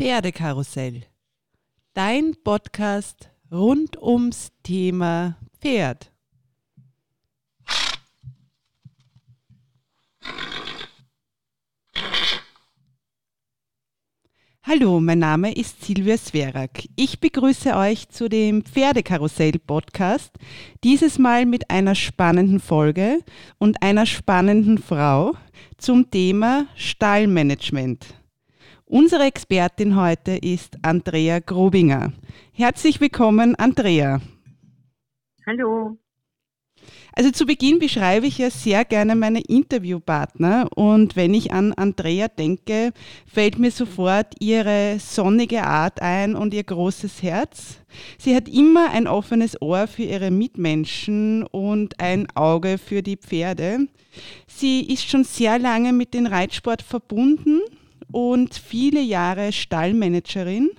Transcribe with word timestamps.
Pferdekarussell. 0.00 1.02
Dein 1.92 2.34
Podcast 2.42 3.28
rund 3.52 4.00
ums 4.00 4.50
Thema 4.62 5.36
Pferd. 5.60 6.10
Hallo, 14.62 15.00
mein 15.00 15.18
Name 15.18 15.52
ist 15.52 15.84
Silvia 15.84 16.16
Sverak. 16.16 16.82
Ich 16.96 17.20
begrüße 17.20 17.76
euch 17.76 18.08
zu 18.08 18.30
dem 18.30 18.64
Pferdekarussell-Podcast, 18.64 20.30
dieses 20.82 21.18
Mal 21.18 21.44
mit 21.44 21.68
einer 21.68 21.94
spannenden 21.94 22.60
Folge 22.60 23.18
und 23.58 23.82
einer 23.82 24.06
spannenden 24.06 24.78
Frau 24.78 25.34
zum 25.76 26.10
Thema 26.10 26.68
Stallmanagement. 26.74 28.19
Unsere 28.92 29.22
Expertin 29.22 29.94
heute 29.94 30.32
ist 30.32 30.76
Andrea 30.82 31.38
Grobinger. 31.38 32.12
Herzlich 32.52 33.00
willkommen, 33.00 33.54
Andrea. 33.54 34.20
Hallo. 35.46 35.96
Also 37.12 37.30
zu 37.30 37.46
Beginn 37.46 37.78
beschreibe 37.78 38.26
ich 38.26 38.38
ja 38.38 38.50
sehr 38.50 38.84
gerne 38.84 39.14
meine 39.14 39.42
Interviewpartner 39.42 40.66
und 40.74 41.14
wenn 41.14 41.34
ich 41.34 41.52
an 41.52 41.72
Andrea 41.72 42.26
denke, 42.26 42.90
fällt 43.32 43.60
mir 43.60 43.70
sofort 43.70 44.34
ihre 44.40 44.96
sonnige 44.98 45.62
Art 45.62 46.02
ein 46.02 46.34
und 46.34 46.52
ihr 46.52 46.64
großes 46.64 47.22
Herz. 47.22 47.78
Sie 48.18 48.34
hat 48.34 48.48
immer 48.48 48.90
ein 48.90 49.06
offenes 49.06 49.62
Ohr 49.62 49.86
für 49.86 50.02
ihre 50.02 50.32
Mitmenschen 50.32 51.44
und 51.46 52.00
ein 52.00 52.26
Auge 52.34 52.76
für 52.76 53.04
die 53.04 53.18
Pferde. 53.18 53.86
Sie 54.48 54.92
ist 54.92 55.08
schon 55.08 55.22
sehr 55.22 55.60
lange 55.60 55.92
mit 55.92 56.12
dem 56.12 56.26
Reitsport 56.26 56.82
verbunden 56.82 57.60
und 58.12 58.54
viele 58.54 59.00
Jahre 59.00 59.52
Stallmanagerin. 59.52 60.70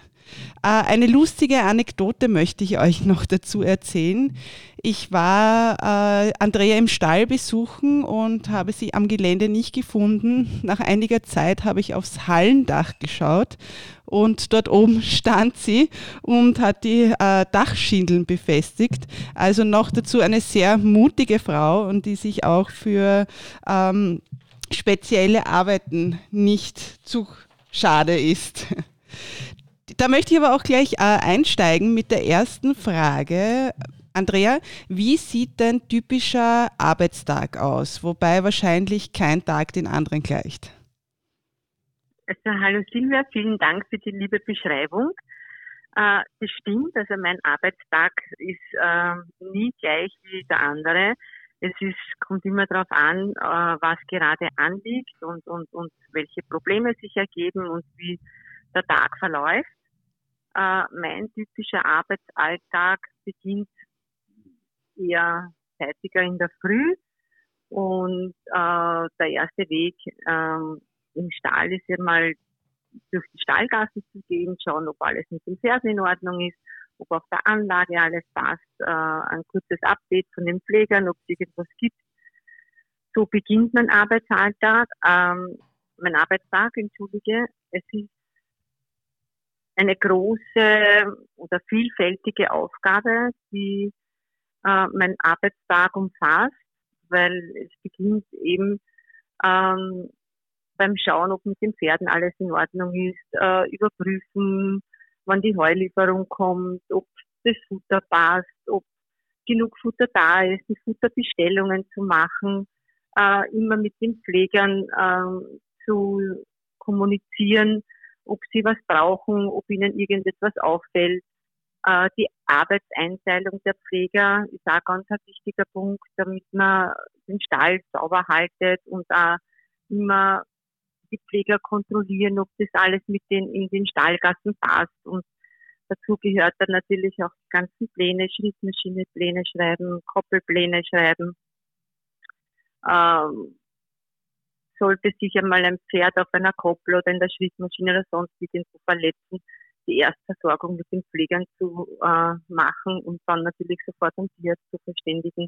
Äh, 0.64 0.68
eine 0.68 1.08
lustige 1.08 1.62
Anekdote 1.62 2.28
möchte 2.28 2.64
ich 2.64 2.80
euch 2.80 3.06
noch 3.06 3.26
dazu 3.26 3.62
erzählen. 3.62 4.36
Ich 4.84 5.12
war 5.12 5.78
äh, 5.80 6.34
Andrea 6.40 6.78
im 6.78 6.88
Stall 6.88 7.28
besuchen 7.28 8.04
und 8.04 8.50
habe 8.50 8.72
sie 8.72 8.94
am 8.94 9.08
Gelände 9.08 9.48
nicht 9.48 9.73
gefunden. 9.73 10.60
Nach 10.64 10.80
einiger 10.80 11.22
Zeit 11.22 11.66
habe 11.66 11.80
ich 11.80 11.94
aufs 11.94 12.28
Hallendach 12.28 12.98
geschaut 13.00 13.58
und 14.06 14.54
dort 14.54 14.70
oben 14.70 15.02
stand 15.04 15.58
sie 15.58 15.90
und 16.22 16.60
hat 16.60 16.84
die 16.84 17.14
äh, 17.18 17.45
Dachschindeln 17.52 18.26
befestigt. 18.26 19.06
Also 19.36 19.64
noch 19.64 19.92
dazu 19.92 20.20
eine 20.20 20.42
sehr 20.42 20.78
mutige 20.78 21.40
Frau 21.40 21.88
und 21.88 22.06
die 22.06 22.16
sich 22.16 22.44
auch 22.44 22.70
für 22.72 23.28
ähm, 23.68 24.22
spezielle 24.73 25.47
Arbeiten 25.47 26.19
nicht 26.31 26.77
zu 26.77 27.27
schade 27.72 28.17
ist. 28.17 28.67
Da 29.97 30.08
möchte 30.08 30.33
ich 30.33 30.39
aber 30.39 30.55
auch 30.55 30.64
gleich 30.64 30.94
äh, 30.94 31.19
einsteigen 31.22 31.94
mit 31.94 32.11
der 32.11 32.25
ersten 32.25 32.75
Frage. 32.75 33.72
Andrea, 34.14 34.59
wie 34.89 35.17
sieht 35.17 35.59
dein 35.59 35.88
typischer 35.88 36.69
Arbeitstag 36.77 37.58
aus? 37.58 38.03
Wobei 38.03 38.44
wahrscheinlich 38.44 39.14
kein 39.14 39.44
Tag 39.44 39.73
den 39.73 39.88
anderen 39.88 40.22
gleicht. 40.22 40.72
Also, 42.27 42.59
hallo 42.59 42.83
Silvia, 42.92 43.23
vielen 43.31 43.58
Dank 43.58 43.86
für 43.89 43.97
die 43.97 44.11
liebe 44.11 44.39
Beschreibung. 44.39 45.11
Äh, 45.95 46.23
das 46.39 46.49
stimmt, 46.59 46.95
also 46.95 47.16
mein 47.17 47.38
Arbeitstag 47.44 48.14
ist 48.38 48.73
äh, 48.81 49.16
nie 49.39 49.73
gleich 49.81 50.14
wie 50.23 50.44
der 50.49 50.59
andere. 50.59 51.16
Es 51.62 51.73
ist, 51.80 52.20
kommt 52.20 52.44
immer 52.44 52.66
darauf 52.66 52.90
an, 52.90 53.31
äh, 53.31 53.78
was 53.81 54.00
gerade 54.08 54.50
anliegt 54.56 55.22
und, 55.22 55.45
und, 55.48 55.72
und 55.72 55.92
welche 56.11 56.42
Probleme 56.49 56.94
sich 56.99 57.16
ergeben 57.16 57.67
und 57.67 57.86
wie 57.98 58.20
der 58.73 58.83
Tag 58.83 59.17
verläuft. 59.20 59.70
Äh, 60.55 60.83
mein 60.92 61.32
typischer 61.33 61.86
Arbeitsalltag 61.86 62.99
beginnt 63.26 63.70
eher 64.95 65.54
zeitiger 65.77 66.22
in 66.22 66.39
der 66.39 66.49
Früh 66.60 66.95
und 67.70 68.33
äh, 68.48 69.08
der 69.20 69.30
erste 69.30 69.70
Weg 69.70 69.95
ähm, 70.28 70.82
im 71.14 71.30
Stall 71.32 71.72
ist 71.73 71.88
ja 71.88 71.95
mal 71.99 72.33
durch 73.11 73.26
die 73.33 73.42
Stallgasse 73.42 74.02
zu 74.11 74.22
gehen, 74.28 74.58
schauen, 74.64 74.88
ob 74.88 74.98
alles 74.99 75.26
mit 75.30 75.45
dem 75.45 75.58
Pferden 75.58 75.92
in 75.92 75.99
Ordnung 75.99 76.42
ist, 76.42 76.58
ob 77.02 77.12
auf 77.12 77.23
der 77.32 77.45
Anlage 77.45 78.00
alles 78.00 78.23
passt, 78.34 78.62
äh, 78.80 78.86
ein 78.86 79.44
kurzes 79.48 79.80
Update 79.82 80.28
von 80.34 80.45
den 80.45 80.62
Pflegern, 80.62 81.10
ob 81.10 81.17
es 81.17 81.39
irgendwas 81.39 81.67
gibt. 81.78 82.00
So 83.14 83.26
beginnt 83.26 83.73
mein 83.73 83.89
Arbeitsalltag, 83.89 84.88
ähm, 85.06 85.58
mein 85.98 86.16
Arbeitstag, 86.16 86.72
entschuldige. 86.76 87.45
Es 87.72 87.84
ist 87.92 88.10
eine 89.76 89.95
große 89.95 91.17
oder 91.36 91.60
vielfältige 91.67 92.52
Aufgabe, 92.52 93.32
die 93.52 93.92
äh, 94.64 94.88
mein 94.94 95.16
Arbeitstag 95.20 95.95
umfasst, 95.95 96.54
weil 97.10 97.52
es 97.56 97.72
beginnt 97.82 98.26
eben 98.34 98.80
ähm, 99.44 100.10
beim 100.78 100.95
Schauen, 100.98 101.32
ob 101.32 101.45
mit 101.45 101.60
den 101.61 101.73
Pferden 101.73 102.08
alles 102.08 102.34
in 102.40 102.52
Ordnung 102.52 102.94
ist, 102.94 103.42
äh, 103.42 103.70
überprüfen, 103.72 104.82
wann 105.31 105.42
die 105.42 105.55
Heulieferung 105.55 106.27
kommt, 106.27 106.81
ob 106.92 107.08
das 107.43 107.55
Futter 107.67 108.02
passt, 108.09 108.49
ob 108.67 108.83
genug 109.47 109.77
Futter 109.80 110.08
da 110.14 110.43
ist, 110.43 110.64
die 110.67 110.75
Futterbestellungen 110.83 111.86
zu 111.93 112.03
machen, 112.03 112.67
äh, 113.17 113.49
immer 113.52 113.77
mit 113.77 113.93
den 114.02 114.21
Pflegern 114.23 114.83
äh, 114.83 115.59
zu 115.86 116.21
kommunizieren, 116.80 117.81
ob 118.25 118.39
sie 118.52 118.64
was 118.64 118.77
brauchen, 118.87 119.47
ob 119.47 119.69
ihnen 119.69 119.97
irgendetwas 119.97 120.53
auffällt. 120.58 121.23
Äh, 121.86 122.09
die 122.17 122.27
Arbeitseinteilung 122.45 123.61
der 123.65 123.75
Pfleger 123.87 124.45
ist 124.52 124.65
auch 124.65 124.83
ganz 124.83 125.05
ein 125.09 125.17
wichtiger 125.25 125.63
Punkt, 125.71 126.03
damit 126.17 126.43
man 126.52 126.92
den 127.27 127.39
Stall 127.42 127.80
sauber 127.93 128.25
haltet 128.27 128.81
und 128.86 129.06
auch 129.09 129.38
immer 129.89 130.44
die 131.12 131.19
Pfleger 131.30 131.60
kontrollieren, 131.60 132.39
ob 132.39 132.50
das 132.57 132.69
alles 132.74 133.01
mit 133.07 133.22
den, 133.30 133.54
in 133.54 133.68
den 133.69 133.86
Stallgassen 133.88 134.56
passt. 134.60 135.06
Und 135.06 135.24
dazu 135.89 136.18
gehört 136.22 136.54
dann 136.60 136.69
natürlich 136.69 137.16
auch 137.24 137.33
die 137.45 137.50
ganzen 137.50 137.89
Pläne, 137.94 138.27
Schrittmaschine-Pläne 138.30 139.44
schreiben, 139.45 140.01
Koppelpläne 140.06 140.81
schreiben. 140.89 141.36
Ähm, 142.89 143.60
sollte 144.80 145.12
sich 145.19 145.36
einmal 145.36 145.63
ein 145.63 145.77
Pferd 145.89 146.18
auf 146.18 146.27
einer 146.31 146.54
Koppel 146.54 146.95
oder 146.95 147.12
in 147.12 147.19
der 147.19 147.30
Schrittmaschine 147.30 147.92
oder 147.92 148.04
sonst 148.10 148.33
wie 148.39 148.48
den 148.51 148.63
zu 148.72 148.80
verletzen, 148.86 149.39
die 149.88 150.00
Erstversorgung 150.00 150.75
mit 150.75 150.88
den 150.92 151.04
Pflegern 151.12 151.45
zu 151.57 151.88
äh, 152.01 152.33
machen 152.48 153.01
und 153.04 153.22
dann 153.28 153.44
natürlich 153.44 153.78
sofort 153.86 154.13
am 154.18 154.28
Tierarzt 154.36 154.63
zu 154.72 154.78
verständigen 154.83 155.48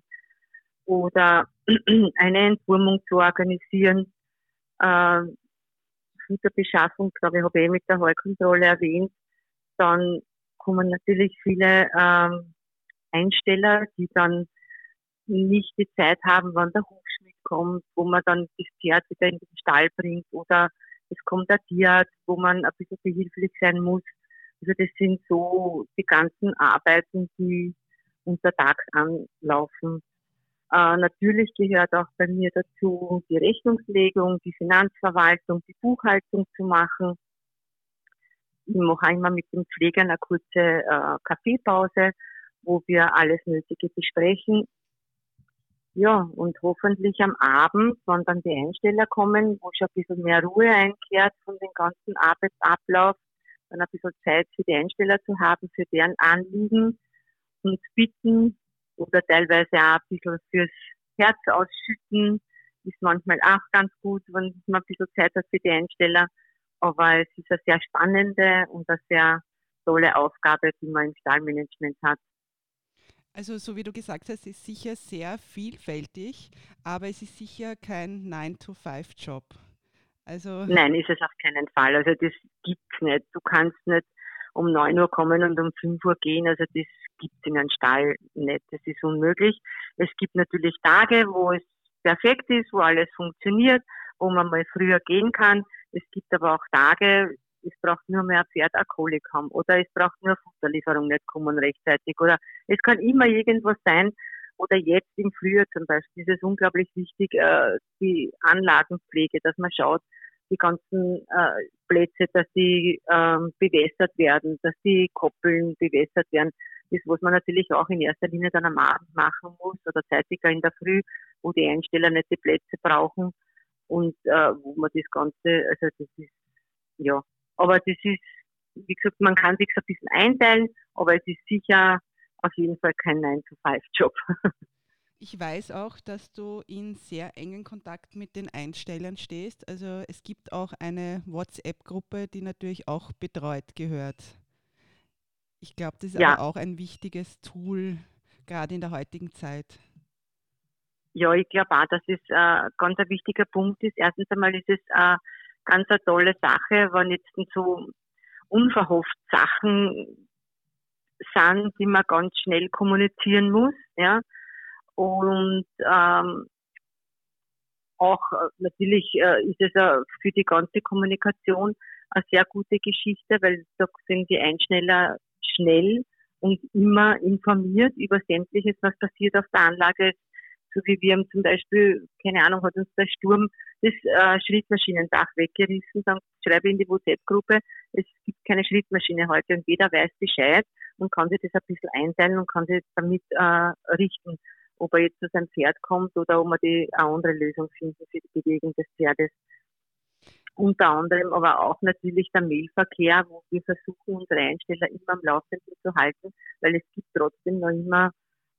oder 0.85 1.47
eine 2.17 2.39
Entwurmung 2.47 2.99
zu 3.07 3.15
organisieren. 3.17 4.13
Äh, 4.79 5.21
Ich, 6.29 6.39
habe 6.43 7.37
ich 7.37 7.55
eh 7.55 7.69
mit 7.69 7.83
der 7.87 7.99
Heukontrolle 7.99 8.65
erwähnt. 8.65 9.11
Dann 9.77 10.21
kommen 10.57 10.89
natürlich 10.89 11.37
viele 11.43 11.87
ähm, 11.97 12.53
Einsteller, 13.11 13.85
die 13.97 14.07
dann 14.13 14.47
nicht 15.27 15.73
die 15.77 15.89
Zeit 15.95 16.19
haben, 16.25 16.51
wann 16.53 16.71
der 16.71 16.83
Hufschmied 16.83 17.35
kommt, 17.43 17.83
wo 17.95 18.05
man 18.05 18.21
dann 18.25 18.47
das 18.57 18.67
Pferd 18.81 19.03
wieder 19.09 19.29
in 19.29 19.39
den 19.39 19.57
Stall 19.57 19.89
bringt 19.95 20.25
oder 20.31 20.69
es 21.09 21.17
kommt 21.25 21.49
der 21.49 21.59
Tierarzt, 21.67 22.13
wo 22.25 22.37
man 22.37 22.65
ein 22.65 22.71
bisschen 22.77 22.97
behilflich 23.03 23.51
sein 23.59 23.79
muss. 23.79 24.03
Also 24.61 24.73
das 24.77 24.89
sind 24.97 25.21
so 25.27 25.85
die 25.97 26.05
ganzen 26.05 26.53
Arbeiten, 26.57 27.29
die 27.37 27.75
untertags 28.23 28.83
anlaufen. 28.93 30.01
Äh, 30.73 30.97
natürlich 30.97 31.53
gehört 31.53 31.93
auch 31.93 32.07
bei 32.17 32.25
mir 32.25 32.49
dazu, 32.51 33.23
die 33.29 33.37
Rechnungslegung, 33.37 34.39
die 34.43 34.53
Finanzverwaltung, 34.53 35.61
die 35.67 35.75
Buchhaltung 35.79 36.47
zu 36.55 36.63
machen. 36.63 37.13
Ich 38.65 38.75
mache 38.75 39.11
immer 39.13 39.29
mit 39.29 39.45
den 39.53 39.65
Pflegern 39.65 40.09
eine 40.09 40.17
kurze 40.17 40.43
äh, 40.55 41.17
Kaffeepause, 41.25 42.13
wo 42.63 42.81
wir 42.87 43.15
alles 43.15 43.39
Nötige 43.45 43.89
besprechen. 43.89 44.65
Ja, 45.93 46.27
und 46.35 46.57
hoffentlich 46.63 47.19
am 47.19 47.35
Abend, 47.35 47.99
wenn 48.07 48.23
dann 48.23 48.41
die 48.41 48.65
Einsteller 48.65 49.05
kommen, 49.05 49.59
wo 49.61 49.69
schon 49.77 49.89
ein 49.89 49.93
bisschen 49.93 50.23
mehr 50.23 50.41
Ruhe 50.43 50.71
einkehrt 50.71 51.35
von 51.45 51.55
dem 51.61 51.69
ganzen 51.75 52.17
Arbeitsablauf, 52.17 53.15
dann 53.69 53.79
ein 53.79 53.87
bisschen 53.91 54.13
Zeit 54.23 54.47
für 54.55 54.63
die 54.63 54.73
Einsteller 54.73 55.19
zu 55.23 55.37
haben, 55.39 55.69
für 55.75 55.83
deren 55.91 56.15
Anliegen 56.17 56.97
und 57.61 57.79
Bitten, 57.93 58.57
oder 58.97 59.21
teilweise 59.21 59.75
auch 59.75 59.99
ein 59.99 60.01
bisschen 60.09 60.37
fürs 60.51 60.69
Herz 61.17 61.37
ausschütten. 61.47 62.41
Ist 62.83 63.01
manchmal 63.01 63.39
auch 63.43 63.61
ganz 63.71 63.91
gut, 64.01 64.23
wenn 64.27 64.61
man 64.67 64.81
ein 64.81 64.85
bisschen 64.87 65.07
Zeit 65.15 65.33
hat 65.35 65.45
für 65.49 65.59
die 65.59 65.69
Einsteller. 65.69 66.27
Aber 66.79 67.21
es 67.21 67.27
ist 67.37 67.49
eine 67.49 67.59
sehr 67.65 67.81
spannende 67.81 68.65
und 68.69 68.89
eine 68.89 68.99
sehr 69.09 69.41
tolle 69.85 70.15
Aufgabe, 70.15 70.71
die 70.81 70.89
man 70.89 71.07
im 71.07 71.15
Stallmanagement 71.21 71.97
hat. 72.03 72.19
Also 73.35 73.57
so 73.57 73.75
wie 73.75 73.83
du 73.83 73.91
gesagt 73.91 74.29
hast, 74.29 74.45
ist 74.45 74.63
sicher 74.63 74.95
sehr 74.95 75.37
vielfältig, 75.39 76.51
aber 76.83 77.07
es 77.07 77.21
ist 77.21 77.37
sicher 77.37 77.75
kein 77.75 78.29
9-to-5-Job. 78.29 79.43
Also 80.25 80.65
Nein, 80.65 80.93
ist 80.95 81.09
es 81.09 81.19
auf 81.19 81.31
keinen 81.41 81.67
Fall. 81.69 81.95
Also 81.95 82.11
das 82.11 82.33
gibt's 82.63 83.01
nicht. 83.01 83.25
Du 83.33 83.39
kannst 83.41 83.75
nicht 83.85 84.05
um 84.53 84.71
9 84.71 84.97
Uhr 84.99 85.09
kommen 85.09 85.43
und 85.43 85.59
um 85.59 85.71
5 85.81 86.05
Uhr 86.05 86.15
gehen. 86.21 86.47
Also 86.47 86.63
das 86.73 86.85
gibt's 87.23 87.45
in 87.45 87.57
einem 87.57 87.69
Stall 87.69 88.15
nicht. 88.33 88.63
Das 88.71 88.81
ist 88.85 89.03
unmöglich. 89.03 89.59
Es 89.97 90.09
gibt 90.17 90.35
natürlich 90.35 90.75
Tage, 90.83 91.25
wo 91.27 91.51
es 91.51 91.63
perfekt 92.03 92.49
ist, 92.49 92.71
wo 92.73 92.79
alles 92.79 93.09
funktioniert, 93.15 93.81
wo 94.19 94.29
man 94.29 94.49
mal 94.49 94.65
früher 94.73 94.99
gehen 95.05 95.31
kann. 95.31 95.63
Es 95.91 96.03
gibt 96.11 96.33
aber 96.33 96.55
auch 96.55 96.65
Tage, 96.71 97.35
es 97.63 97.73
braucht 97.81 98.07
nur 98.09 98.23
mehr 98.23 98.45
Pferd 98.51 98.73
eine 98.73 98.85
Kolik 98.85 99.23
haben 99.33 99.47
oder 99.49 99.79
es 99.79 99.87
braucht 99.93 100.21
nur 100.21 100.35
Futterlieferung 100.43 101.07
nicht 101.07 101.25
kommen 101.25 101.57
rechtzeitig 101.57 102.15
oder 102.19 102.37
es 102.67 102.77
kann 102.79 102.99
immer 102.99 103.25
irgendwas 103.25 103.77
sein 103.85 104.11
oder 104.57 104.75
jetzt 104.75 105.11
im 105.15 105.31
Frühjahr 105.31 105.65
zum 105.71 105.85
Beispiel 105.85 106.23
ist 106.23 106.35
es 106.35 106.43
unglaublich 106.43 106.89
wichtig, 106.93 107.33
äh, 107.35 107.77
die 108.01 108.33
Anlagenpflege, 108.41 109.39
dass 109.43 109.57
man 109.57 109.71
schaut, 109.71 110.01
die 110.53 110.57
ganzen 110.57 111.25
äh, 111.35 111.67
Plätze, 111.87 112.25
dass 112.33 112.45
die 112.55 113.01
ähm, 113.11 113.51
bewässert 113.59 114.15
werden, 114.17 114.59
dass 114.61 114.73
die 114.83 115.09
Koppeln 115.13 115.75
bewässert 115.79 116.27
werden. 116.31 116.51
Das, 116.91 117.01
was 117.05 117.21
man 117.21 117.33
natürlich 117.33 117.67
auch 117.71 117.89
in 117.89 118.01
erster 118.01 118.27
Linie 118.27 118.51
dann 118.51 118.65
am 118.65 118.77
Abend 118.77 119.13
machen 119.15 119.55
muss 119.59 119.77
oder 119.85 120.01
zeitiger 120.09 120.49
in 120.49 120.61
der 120.61 120.71
Früh, 120.77 121.01
wo 121.41 121.51
die 121.51 121.67
Einsteller 121.67 122.11
nicht 122.11 122.29
die 122.29 122.37
Plätze 122.37 122.77
brauchen 122.81 123.31
und 123.87 124.15
äh, 124.25 124.51
wo 124.61 124.75
man 124.77 124.91
das 124.93 125.09
Ganze, 125.09 125.65
also 125.69 125.87
das 125.97 126.07
ist, 126.17 126.31
ja, 126.97 127.19
aber 127.57 127.79
das 127.79 127.97
ist, 128.03 128.21
wie 128.75 128.93
gesagt, 128.93 129.19
man 129.19 129.35
kann 129.35 129.57
sich 129.57 129.67
so 129.73 129.81
ein 129.81 129.85
bisschen 129.87 130.07
einteilen, 130.11 130.67
aber 130.93 131.15
es 131.15 131.23
ist 131.25 131.45
sicher 131.47 131.99
auf 132.43 132.51
jeden 132.55 132.77
Fall 132.77 132.93
kein 133.01 133.17
9-to-5-Job. 133.17 134.13
Ich 135.23 135.39
weiß 135.39 135.71
auch, 135.71 136.01
dass 136.01 136.33
du 136.33 136.63
in 136.67 136.95
sehr 136.95 137.37
engen 137.37 137.63
Kontakt 137.63 138.17
mit 138.17 138.35
den 138.35 138.49
Einstellern 138.49 139.15
stehst. 139.15 139.65
Also 139.69 140.03
es 140.09 140.21
gibt 140.21 140.51
auch 140.51 140.73
eine 140.81 141.23
WhatsApp-Gruppe, 141.25 142.27
die 142.27 142.41
natürlich 142.41 142.89
auch 142.89 143.13
betreut 143.13 143.73
gehört. 143.73 144.21
Ich 145.61 145.77
glaube, 145.77 145.95
das 146.01 146.15
ist 146.15 146.19
ja. 146.19 146.33
aber 146.33 146.41
auch 146.41 146.57
ein 146.57 146.77
wichtiges 146.77 147.39
Tool, 147.39 147.99
gerade 148.47 148.75
in 148.75 148.81
der 148.81 148.91
heutigen 148.91 149.31
Zeit. 149.31 149.79
Ja, 151.13 151.31
ich 151.31 151.47
glaube 151.47 151.71
auch, 151.71 151.85
dass 151.85 152.01
es 152.07 152.19
äh, 152.27 152.69
ganz 152.77 152.99
ein 152.99 153.07
wichtiger 153.07 153.45
Punkt 153.45 153.81
ist. 153.81 153.97
Erstens 153.97 154.29
einmal 154.29 154.53
ist 154.53 154.67
es 154.67 154.79
äh, 154.89 155.15
ganz 155.63 155.89
eine 155.89 156.03
tolle 156.03 156.35
Sache, 156.41 156.89
wenn 156.91 157.11
jetzt 157.11 157.29
so 157.53 157.87
unverhofft 158.49 159.17
Sachen 159.31 160.27
sind, 161.33 161.73
die 161.79 161.85
man 161.85 162.03
ganz 162.09 162.37
schnell 162.39 162.67
kommunizieren 162.67 163.51
muss. 163.51 163.73
Ja 163.95 164.19
und 164.95 165.65
ähm, 165.79 166.47
auch 167.97 168.21
äh, 168.31 168.49
natürlich 168.59 169.09
äh, 169.15 169.43
ist 169.45 169.61
es 169.61 169.73
äh, 169.75 169.97
für 170.21 170.31
die 170.31 170.43
ganze 170.43 170.81
Kommunikation 170.81 171.73
eine 172.09 172.25
sehr 172.31 172.43
gute 172.45 172.77
Geschichte, 172.79 173.37
weil 173.41 173.65
da 173.77 173.85
sind 174.07 174.29
die 174.29 174.39
Einschneller 174.39 175.17
schnell 175.55 176.03
und 176.39 176.59
immer 176.73 177.19
informiert 177.21 177.93
über 177.95 178.19
sämtliches, 178.27 178.75
was 178.81 178.97
passiert 178.99 179.35
auf 179.35 179.45
der 179.53 179.61
Anlage. 179.61 180.11
So 180.73 180.81
wie 180.85 180.97
wir 181.01 181.13
haben 181.13 181.29
zum 181.31 181.43
Beispiel, 181.43 182.07
keine 182.23 182.43
Ahnung, 182.45 182.63
hat 182.63 182.75
uns 182.75 182.89
der 182.97 183.07
Sturm 183.07 183.47
das 183.81 183.93
äh, 184.03 184.39
Schrittmaschinendach 184.45 185.27
weggerissen, 185.35 186.03
dann 186.05 186.19
schreibe 186.45 186.67
ich 186.67 186.73
in 186.73 186.79
die 186.79 186.89
WhatsApp-Gruppe, 186.89 187.59
es 187.93 188.05
gibt 188.25 188.39
keine 188.47 188.63
Schrittmaschine 188.65 189.27
heute 189.27 189.55
und 189.55 189.63
jeder 189.67 189.85
weiß 189.91 190.09
Bescheid 190.19 190.65
und 190.97 191.11
kann 191.11 191.29
sich 191.29 191.39
das 191.41 191.53
ein 191.53 191.67
bisschen 191.67 191.89
einteilen 191.93 192.39
und 192.39 192.47
kann 192.47 192.65
sich 192.65 192.81
damit 192.95 193.21
äh, 193.29 193.71
richten 193.93 194.39
ob 194.77 194.93
er 194.93 195.01
jetzt 195.01 195.19
zu 195.19 195.27
seinem 195.31 195.47
Pferd 195.49 195.81
kommt 195.81 196.15
oder 196.15 196.41
ob 196.41 196.47
wir 196.47 196.57
die 196.61 196.89
eine 196.93 197.09
andere 197.09 197.33
Lösung 197.33 197.69
finden 197.77 198.05
für 198.09 198.19
die 198.19 198.39
Bewegung 198.41 198.73
des 198.73 198.85
Pferdes. 198.97 199.31
Unter 200.55 200.89
anderem 200.89 201.33
aber 201.33 201.61
auch 201.61 201.81
natürlich 201.81 202.29
der 202.31 202.43
Mailverkehr, 202.43 203.25
wo 203.27 203.43
wir 203.49 203.61
versuchen, 203.63 204.21
unsere 204.21 204.39
Einsteller 204.39 204.87
immer 204.89 205.13
am 205.13 205.19
Laufenden 205.23 205.73
zu 205.81 205.95
halten, 205.95 206.31
weil 206.61 206.75
es 206.75 206.83
gibt 206.93 207.07
trotzdem 207.15 207.59
noch 207.59 207.69
immer 207.69 208.11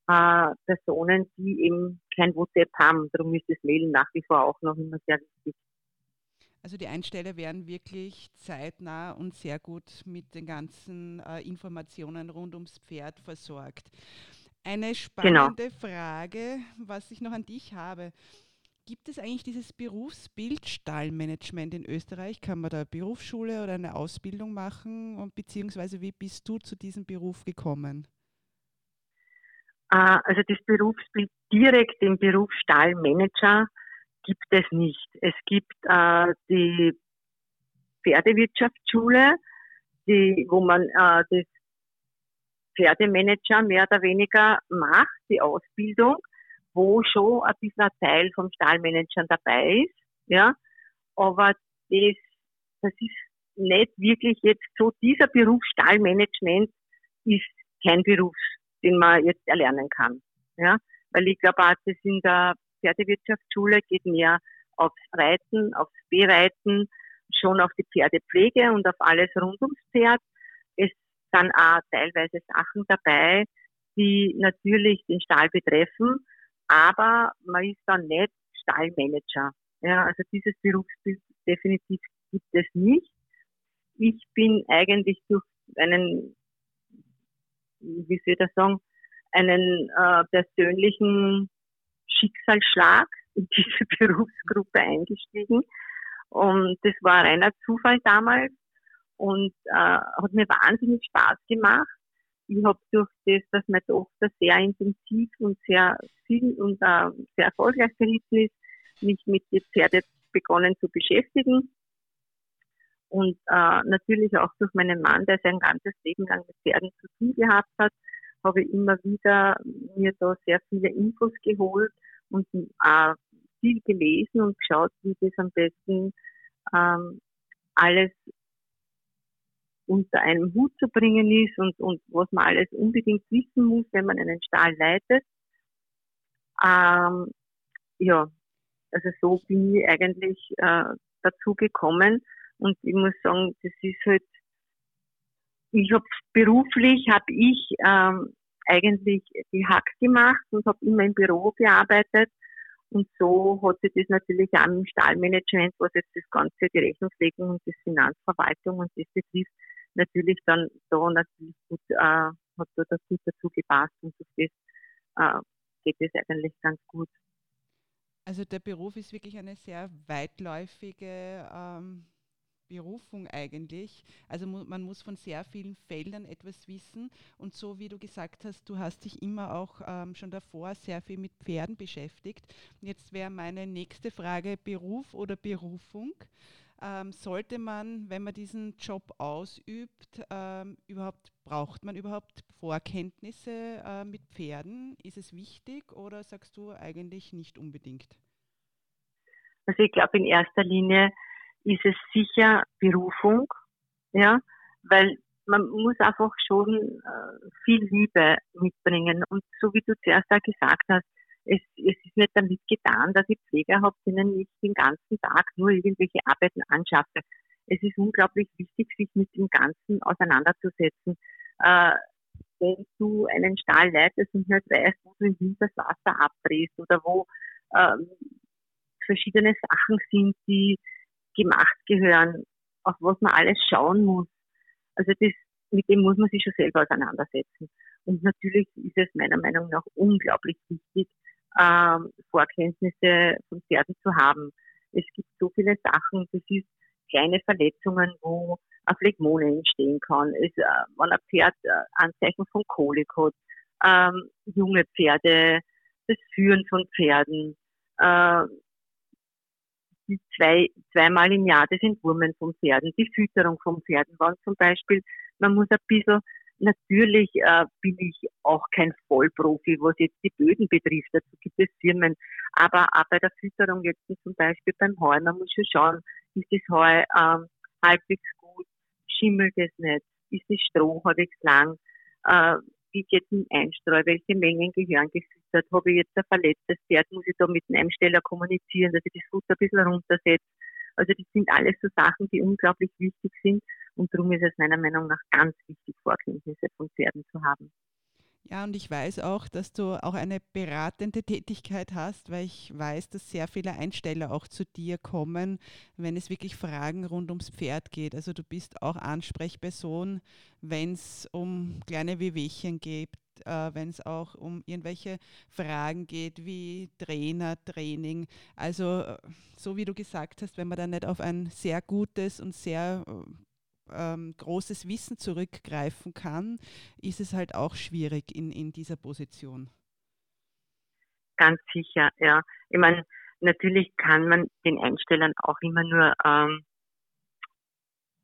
äh, 0.09 0.55
Personen, 0.67 1.31
die 1.37 1.63
eben 1.65 2.01
kein 2.17 2.35
WhatsApp 2.35 2.71
haben. 2.75 3.09
Darum 3.13 3.35
ist 3.35 3.49
das 3.49 3.59
Mailen 3.63 3.93
nach 3.93 4.09
wie 4.13 4.25
vor 4.27 4.45
auch 4.45 4.61
noch 4.61 4.77
immer 4.77 4.99
sehr 5.07 5.21
wichtig. 5.21 5.55
Also 6.65 6.79
die 6.79 6.89
Einsteller 6.89 7.37
werden 7.37 7.67
wirklich 7.67 8.31
zeitnah 8.37 9.13
und 9.13 9.35
sehr 9.35 9.59
gut 9.59 10.03
mit 10.07 10.35
den 10.35 10.47
ganzen 10.47 11.21
äh, 11.21 11.43
Informationen 11.43 12.31
rund 12.31 12.55
ums 12.55 12.79
Pferd 12.79 13.21
versorgt. 13.21 13.91
Eine 14.65 14.87
genau. 14.87 14.95
spannende 14.95 15.69
genau. 15.69 15.79
Frage, 15.79 16.59
was 16.79 17.11
ich 17.11 17.21
noch 17.21 17.33
an 17.33 17.45
dich 17.45 17.75
habe. 17.75 18.13
Gibt 18.87 19.09
es 19.09 19.19
eigentlich 19.19 19.45
dieses 19.45 19.73
Berufsbild 19.73 20.67
Stallmanagement 20.67 21.75
in 21.75 21.87
Österreich? 21.87 22.41
Kann 22.41 22.61
man 22.61 22.71
da 22.71 22.79
eine 22.79 22.87
Berufsschule 22.87 23.63
oder 23.63 23.75
eine 23.75 23.95
Ausbildung 23.95 24.53
machen? 24.53 25.19
Und 25.19 25.35
beziehungsweise 25.35 26.01
wie 26.01 26.13
bist 26.13 26.49
du 26.49 26.59
zu 26.59 26.77
diesem 26.77 27.07
Beruf 27.07 27.45
gekommen? 27.45 28.07
Ah, 29.89 30.21
also 30.25 30.43
das 30.49 30.59
Berufsbild 30.67 31.31
direkt 31.53 32.03
im 32.03 32.19
Beruf 32.19 32.51
Stallmanager 32.61 33.69
gibt 34.25 34.45
es 34.51 34.65
nicht. 34.71 35.09
Es 35.21 35.35
gibt 35.47 35.77
äh, 35.85 36.27
die 36.49 36.99
Pferdewirtschaftsschule, 38.03 39.37
die, 40.07 40.47
wo 40.51 40.65
man 40.65 40.83
äh, 40.83 41.25
das 41.31 41.54
Pferdemanager 42.77 43.63
mehr 43.63 43.87
oder 43.91 44.03
weniger 44.03 44.59
macht, 44.69 45.19
die 45.29 45.41
Ausbildung, 45.41 46.17
wo 46.73 47.03
schon 47.05 47.43
ein 47.43 47.55
bisschen 47.61 47.85
ein 47.85 47.91
Teil 48.01 48.31
vom 48.35 48.51
Stallmanager 48.55 49.25
dabei 49.29 49.85
ist, 49.85 49.95
ja. 50.27 50.55
Aber 51.17 51.53
das, 51.91 52.17
das 52.83 52.93
ist 52.99 53.17
nicht 53.57 53.93
wirklich 53.97 54.39
jetzt 54.43 54.65
so, 54.77 54.93
dieser 55.03 55.29
Beruf 55.29 55.63
Stallmanagement 55.73 56.71
ist 57.25 57.47
kein 57.87 58.03
Beruf, 58.03 58.35
den 58.83 58.99
man 58.99 59.25
jetzt 59.25 59.47
erlernen 59.47 59.89
kann, 59.89 60.21
ja. 60.57 60.77
Weil 61.11 61.29
ich 61.29 61.39
glaube, 61.39 61.63
das 61.85 61.97
in 62.03 62.21
der 62.25 62.55
Pferdewirtschaftsschule 62.81 63.81
geht 63.89 64.05
mehr 64.05 64.39
aufs 64.77 65.01
Reiten, 65.13 65.73
aufs 65.75 65.93
Bereiten, 66.11 66.89
schon 67.33 67.61
auf 67.61 67.71
die 67.79 67.87
Pferdepflege 67.93 68.73
und 68.73 68.87
auf 68.87 68.97
alles 68.99 69.31
rund 69.37 69.61
ums 69.63 69.79
Pferd. 69.93 70.21
Dann 71.35 71.51
auch 71.51 71.81
teilweise 71.91 72.39
Sachen 72.47 72.85
dabei, 72.87 73.45
die 73.97 74.37
natürlich 74.39 75.05
den 75.09 75.21
Stall 75.21 75.49
betreffen, 75.51 76.25
aber 76.69 77.33
man 77.45 77.65
ist 77.65 77.81
dann 77.87 78.07
nicht 78.07 78.31
Stallmanager. 78.63 79.51
Ja, 79.81 80.05
also 80.05 80.23
dieses 80.33 80.55
Berufsbild 80.63 81.21
definitiv 81.45 82.01
gibt 82.31 82.47
es 82.53 82.67
nicht. 82.75 83.11
Ich 83.97 84.23
bin 84.35 84.63
eigentlich 84.69 85.21
durch 85.29 85.43
einen, 85.77 86.37
wie 87.81 88.21
soll 88.25 88.35
ich 88.35 88.39
das 88.39 88.55
sagen, 88.55 88.79
einen 89.33 89.91
äh, 89.91 90.25
persönlichen 90.31 91.51
Schicksalsschlag 92.07 93.09
in 93.35 93.49
diese 93.57 93.85
Berufsgruppe 93.99 94.81
eingestiegen. 94.81 95.63
Und 96.29 96.79
das 96.83 96.95
war 97.01 97.25
reiner 97.25 97.51
Zufall 97.65 97.99
damals 98.05 98.53
und 99.17 99.53
äh, 99.67 99.75
hat 99.75 100.33
mir 100.33 100.47
wahnsinnig 100.49 101.05
Spaß 101.07 101.39
gemacht. 101.49 101.89
Ich 102.47 102.63
habe 102.65 102.79
durch 102.93 103.09
das, 103.27 103.43
dass 103.53 103.63
meine 103.69 103.85
Tochter 103.87 104.29
sehr 104.39 104.59
intensiv 104.59 105.31
und 105.39 105.59
sehr 105.67 105.97
viel 106.27 106.55
und 106.59 106.75
äh, 106.83 107.11
sehr 107.37 107.47
erfolgreich 107.47 107.93
geritten 107.99 108.37
ist, 108.37 108.55
mich 109.03 109.21
mit 109.27 109.45
den 109.51 109.63
Pferden 109.73 110.03
begonnen 110.33 110.75
zu 110.81 110.89
beschäftigen. 110.89 111.71
Und 113.09 113.39
äh, 113.47 113.81
natürlich 113.85 114.37
auch 114.37 114.51
durch 114.59 114.73
meinen 114.75 115.01
Mann, 115.01 115.25
der 115.27 115.39
sein 115.43 115.59
ganzes 115.59 115.95
Leben 116.05 116.27
lang 116.27 116.45
mit 116.47 116.57
Pferden 116.63 116.91
zu 117.01 117.07
tun 117.19 117.35
gehabt 117.37 117.71
hat, 117.79 117.93
habe 118.43 118.63
ich 118.63 118.71
immer 118.71 118.97
wieder 119.05 119.57
mir 119.97 120.13
da 120.19 120.35
sehr 120.45 120.61
viele 120.69 120.91
Infos 120.91 121.33
geholt 121.43 121.93
und 122.31 122.47
äh, 122.53 123.15
viel 123.61 123.81
gelesen 123.85 124.43
und 124.43 124.59
geschaut, 124.59 124.91
wie 125.03 125.17
das 125.21 125.33
am 125.39 125.51
besten 125.53 126.13
ähm, 126.75 127.21
alles 127.75 128.11
unter 129.87 130.21
einem 130.21 130.53
Hut 130.55 130.73
zu 130.79 130.89
bringen 130.89 131.31
ist 131.31 131.59
und, 131.59 131.79
und 131.79 132.01
was 132.09 132.31
man 132.33 132.47
alles 132.47 132.69
unbedingt 132.73 133.23
wissen 133.31 133.65
muss, 133.65 133.87
wenn 133.93 134.07
man 134.07 134.19
einen 134.19 134.43
Stall 134.43 134.75
leitet. 134.79 135.25
Ähm, 136.65 137.31
ja, 137.99 138.29
also 138.93 139.09
so 139.21 139.41
bin 139.47 139.75
ich 139.75 139.89
eigentlich 139.89 140.53
äh, 140.59 140.85
dazu 141.23 141.55
gekommen 141.55 142.23
und 142.59 142.79
ich 142.83 142.95
muss 142.95 143.15
sagen, 143.23 143.55
das 143.63 143.73
ist 143.83 144.07
halt, 144.07 144.23
ich 145.73 145.91
habe 145.93 146.05
beruflich 146.33 147.09
habe 147.11 147.25
ich 147.29 147.71
ähm, 147.85 148.33
eigentlich 148.67 149.25
die 149.53 149.67
Hack 149.67 149.91
gemacht 150.01 150.45
und 150.51 150.65
habe 150.67 150.79
immer 150.83 151.05
im 151.05 151.15
Büro 151.15 151.53
gearbeitet 151.57 152.31
und 152.95 153.09
so 153.19 153.61
hat 153.63 153.81
sich 153.81 153.93
das 153.95 154.09
natürlich 154.09 154.51
auch 154.53 154.67
im 154.67 154.87
Stahlmanagement, 154.87 155.75
was 155.79 155.91
jetzt 155.95 156.11
das 156.15 156.25
ganze 156.31 156.69
die 156.73 156.79
Rechnungslegung 156.79 157.51
und 157.51 157.63
die 157.67 157.75
Finanzverwaltung 157.83 158.79
und 158.79 158.91
das 158.97 159.07
betrifft, 159.13 159.53
natürlich 159.95 160.39
dann 160.47 160.69
da 160.91 161.11
natürlich 161.11 161.57
gut, 161.69 161.81
äh, 161.89 161.97
hat 161.97 162.69
da 162.77 162.83
das 162.89 163.01
gut 163.09 163.21
dazu 163.25 163.51
gepasst 163.51 163.95
und 164.01 164.15
durch 164.19 164.51
das 165.17 165.37
äh, 165.37 165.43
geht 165.85 165.97
es 165.99 166.11
eigentlich 166.15 166.55
ganz 166.63 166.81
gut. 166.87 167.09
Also 168.27 168.45
der 168.45 168.61
Beruf 168.61 168.97
ist 168.97 169.13
wirklich 169.13 169.37
eine 169.37 169.57
sehr 169.57 169.91
weitläufige 170.07 171.47
ähm, 171.53 172.07
Berufung 172.69 173.27
eigentlich. 173.29 174.05
Also 174.29 174.47
mu 174.47 174.65
man 174.65 174.83
muss 174.83 175.03
von 175.03 175.17
sehr 175.17 175.45
vielen 175.45 175.77
Feldern 175.89 176.25
etwas 176.25 176.67
wissen. 176.69 177.11
Und 177.39 177.55
so 177.55 177.79
wie 177.79 177.89
du 177.89 177.99
gesagt 177.99 178.45
hast, 178.45 178.69
du 178.69 178.79
hast 178.79 179.05
dich 179.05 179.23
immer 179.23 179.55
auch 179.55 179.81
ähm, 179.87 180.15
schon 180.15 180.31
davor 180.31 180.75
sehr 180.75 181.01
viel 181.03 181.19
mit 181.19 181.33
Pferden 181.45 181.77
beschäftigt. 181.77 182.45
Jetzt 182.81 183.13
wäre 183.13 183.31
meine 183.31 183.67
nächste 183.67 184.11
Frage 184.11 184.57
Beruf 184.57 185.15
oder 185.15 185.37
Berufung. 185.37 186.13
Ähm, 186.83 187.13
sollte 187.13 187.59
man, 187.59 188.11
wenn 188.11 188.23
man 188.23 188.35
diesen 188.35 188.77
Job 188.79 189.15
ausübt, 189.19 190.21
ähm, 190.31 190.77
überhaupt 190.87 191.33
braucht 191.45 191.85
man 191.85 191.97
überhaupt 191.97 192.45
Vorkenntnisse 192.61 193.83
äh, 193.85 194.05
mit 194.05 194.23
Pferden? 194.35 194.97
Ist 195.03 195.17
es 195.17 195.33
wichtig 195.33 195.93
oder 195.93 196.23
sagst 196.23 196.57
du 196.57 196.73
eigentlich 196.73 197.33
nicht 197.33 197.59
unbedingt? 197.59 198.19
Also 199.67 199.83
ich 199.83 199.93
glaube 199.93 200.19
in 200.19 200.27
erster 200.27 200.65
Linie 200.65 201.11
ist 201.65 201.85
es 201.85 201.95
sicher 202.13 202.63
Berufung, 202.79 203.47
ja, 204.13 204.39
weil 204.83 205.17
man 205.47 205.69
muss 205.69 205.99
einfach 205.99 206.33
schon 206.47 206.75
äh, 206.75 207.51
viel 207.65 207.85
Liebe 207.91 208.37
mitbringen. 208.55 209.23
Und 209.29 209.43
so 209.61 209.73
wie 209.75 209.83
du 209.87 209.95
zuerst 210.03 210.31
auch 210.31 210.41
gesagt 210.41 210.85
hast, 210.89 211.05
es, 211.47 211.61
es 211.77 211.97
ist 212.05 212.17
nicht 212.17 212.31
damit 212.35 212.61
getan, 212.69 213.13
dass 213.13 213.27
ich 213.29 213.39
denen 213.53 214.41
ich 214.41 214.49
den 214.63 214.73
ganzen 214.73 215.21
Tag 215.21 215.45
nur 215.57 215.71
irgendwelche 215.71 216.21
Arbeiten 216.25 216.63
anschaffe. 216.69 217.21
Es 217.67 217.83
ist 217.83 217.99
unglaublich 217.99 218.49
wichtig, 218.57 218.89
sich 218.97 219.11
mit 219.15 219.35
dem 219.37 219.49
Ganzen 219.49 220.03
auseinanderzusetzen. 220.03 221.17
Äh, 221.63 221.93
wenn 222.61 222.87
du 222.99 223.27
einen 223.27 223.59
Stall 223.59 223.91
leitest 223.91 224.33
und 224.35 224.49
nicht 224.49 224.71
weißt, 224.71 224.99
wo 225.05 225.15
du 225.19 225.27
im 225.27 225.37
Winter 225.41 225.69
das 225.75 225.77
Wasser 225.77 226.21
abdrehst 226.21 226.79
oder 226.79 227.01
wo 227.05 227.27
ähm, 227.77 228.09
verschiedene 229.05 229.55
Sachen 229.69 229.99
sind, 230.11 230.37
die 230.47 230.79
gemacht 231.35 231.77
gehören, 231.87 232.45
auf 232.85 232.97
was 233.01 233.21
man 233.21 233.33
alles 233.33 233.59
schauen 233.69 234.05
muss. 234.05 234.29
Also 234.95 235.13
das, 235.19 235.33
mit 235.71 235.89
dem 235.89 236.01
muss 236.01 236.17
man 236.17 236.29
sich 236.29 236.43
schon 236.43 236.53
selber 236.57 236.83
auseinandersetzen. 236.83 237.69
Und 238.05 238.23
natürlich 238.23 238.69
ist 238.77 238.97
es 238.97 239.09
meiner 239.15 239.39
Meinung 239.39 239.69
nach 239.71 239.83
unglaublich 239.95 240.57
wichtig, 240.69 241.09
ähm, 241.59 242.11
Vorkenntnisse 242.31 243.39
von 243.49 243.63
Pferden 243.69 243.95
zu 244.03 244.15
haben. 244.15 244.51
Es 244.93 245.05
gibt 245.15 245.29
so 245.39 245.51
viele 245.55 245.77
Sachen, 245.83 246.29
das 246.33 246.43
ist 246.49 246.69
kleine 247.11 247.41
Verletzungen, 247.45 248.15
wo 248.21 248.59
eine 248.85 248.97
Phlegmone 248.99 249.57
entstehen 249.59 249.99
kann. 250.01 250.33
Es, 250.35 250.57
äh, 250.57 250.65
wenn 250.97 251.13
ein 251.13 251.19
Pferd 251.31 251.55
äh, 251.63 251.71
Anzeichen 251.95 252.45
von 252.51 252.63
Kolik 252.67 253.11
hat, 253.17 253.35
ähm, 253.85 254.31
junge 254.47 254.85
Pferde, 254.97 255.61
das 256.07 256.17
Führen 256.35 256.65
von 256.69 256.87
Pferden, 256.95 257.57
äh, 257.99 258.43
die 260.09 260.19
zwei, 260.37 260.69
zweimal 260.93 261.33
im 261.33 261.47
Jahr 261.47 261.67
das 261.71 261.81
Entwurmen 261.83 262.35
von 262.39 262.55
Pferden, 262.55 262.93
die 262.97 263.11
Fütterung 263.15 263.59
von 263.63 263.83
Pferden 263.83 264.15
waren 264.19 264.37
zum 264.45 264.55
Beispiel, 264.57 265.03
man 265.39 265.55
muss 265.55 265.67
ein 265.71 265.79
bisschen 265.87 266.21
Natürlich 266.61 267.31
äh, 267.35 267.65
bin 267.81 267.97
ich 267.99 268.17
auch 268.43 268.65
kein 268.75 268.93
Vollprofi, 269.09 269.77
was 269.81 269.95
jetzt 269.99 270.17
die 270.23 270.33
Böden 270.39 270.69
betrifft. 270.69 271.09
Dazu 271.13 271.37
gibt 271.41 271.59
es 271.59 271.69
Firmen. 271.81 272.15
Aber 272.53 272.87
auch 272.93 273.05
bei 273.11 273.19
der 273.19 273.31
Fütterung 273.41 273.83
jetzt 273.83 274.01
zum 274.23 274.35
Beispiel 274.35 274.73
beim 274.79 274.95
Heu, 275.01 275.19
man 275.21 275.37
muss 275.37 275.53
schon 275.53 275.65
schauen, 275.71 276.01
ist 276.35 276.47
das 276.51 276.61
Heu 276.71 277.03
ähm, 277.19 277.47
halbwegs 277.85 278.29
gut, 278.39 278.67
schimmelt 279.09 279.53
es 279.57 279.71
nicht, 279.79 280.05
ist 280.31 280.45
das 280.49 280.61
Stroh 280.61 281.03
halbwegs 281.05 281.37
lang, 281.43 281.77
äh, 282.25 282.57
wie 282.95 283.03
geht 283.03 283.31
ein 283.33 283.45
Einstreu, 283.51 284.03
welche 284.07 284.39
Mengen 284.39 284.73
gehören 284.73 285.11
gefüttert, 285.13 285.67
habe 285.73 285.91
ich 285.91 285.97
jetzt 285.99 286.17
ein 286.17 286.25
verletztes 286.29 286.79
Pferd, 286.87 287.11
muss 287.11 287.27
ich 287.27 287.35
da 287.39 287.47
mit 287.47 287.69
dem 287.69 287.77
Einsteller 287.77 288.21
kommunizieren, 288.23 288.93
dass 288.93 289.03
ich 289.05 289.13
das 289.13 289.29
Futter 289.31 289.55
ein 289.55 289.57
bisschen 289.59 289.81
runtersetze. 289.81 290.47
Also 290.97 291.13
das 291.19 291.27
sind 291.33 291.51
alles 291.51 291.75
so 291.83 291.89
Sachen, 291.97 292.29
die 292.33 292.41
unglaublich 292.41 292.91
wichtig 292.99 293.33
sind 293.43 293.63
und 293.97 294.15
darum 294.15 294.31
ist 294.33 294.45
es 294.45 294.57
meiner 294.59 294.77
Meinung 294.77 295.09
nach 295.09 295.19
ganz 295.31 295.57
wichtig, 295.67 295.97
Vorkenntnisse 296.05 296.69
von 296.77 296.89
Pferden 296.91 297.25
zu 297.33 297.43
haben. 297.43 297.73
Ja, 298.51 298.65
und 298.65 298.77
ich 298.77 298.91
weiß 298.91 299.21
auch, 299.21 299.49
dass 299.49 299.73
du 299.73 299.95
auch 300.03 300.13
eine 300.13 300.39
beratende 300.53 301.23
Tätigkeit 301.23 301.95
hast, 301.95 302.31
weil 302.31 302.45
ich 302.45 302.71
weiß, 302.77 303.09
dass 303.09 303.31
sehr 303.31 303.49
viele 303.49 303.73
Einsteller 303.73 304.31
auch 304.31 304.47
zu 304.47 304.65
dir 304.67 304.99
kommen, 304.99 305.59
wenn 305.97 306.17
es 306.17 306.29
wirklich 306.29 306.55
Fragen 306.55 307.05
rund 307.07 307.31
ums 307.31 307.49
Pferd 307.49 307.91
geht. 307.91 308.15
Also 308.15 308.35
du 308.35 308.43
bist 308.45 308.83
auch 308.83 308.97
Ansprechperson, 308.97 310.21
wenn 310.61 310.93
es 310.93 311.27
um 311.33 311.81
kleine 311.87 312.19
Wehwehchen 312.19 312.81
geht, 312.81 313.09
äh, 313.47 313.71
wenn 313.73 313.89
es 313.89 314.05
auch 314.05 314.35
um 314.35 314.63
irgendwelche 314.67 315.19
Fragen 315.49 316.07
geht 316.07 316.45
wie 316.45 316.91
Trainer, 316.99 317.57
Training. 317.65 318.27
Also 318.57 319.01
äh, 319.01 319.17
so 319.57 319.77
wie 319.79 319.87
du 319.87 319.95
gesagt 319.95 320.43
hast, 320.43 320.59
wenn 320.59 320.69
man 320.69 320.77
da 320.77 320.87
nicht 320.87 321.07
auf 321.07 321.21
ein 321.21 321.47
sehr 321.51 321.81
gutes 321.81 322.41
und 322.41 322.55
sehr 322.55 323.05
äh, 323.09 323.13
ähm, 323.93 324.35
großes 324.37 324.89
Wissen 324.89 325.19
zurückgreifen 325.19 326.15
kann, 326.15 326.59
ist 327.01 327.21
es 327.21 327.33
halt 327.33 327.55
auch 327.55 327.75
schwierig 327.75 328.35
in, 328.35 328.51
in 328.51 328.73
dieser 328.73 328.97
Position. 328.97 329.71
Ganz 331.37 331.61
sicher, 331.73 332.11
ja. 332.19 332.43
Ich 332.71 332.79
meine, 332.79 333.05
natürlich 333.41 333.93
kann 333.97 334.29
man 334.29 334.47
den 334.65 334.79
Einstellern 334.79 335.33
auch 335.43 335.57
immer 335.61 335.83
nur 335.83 336.15
ähm, 336.25 336.65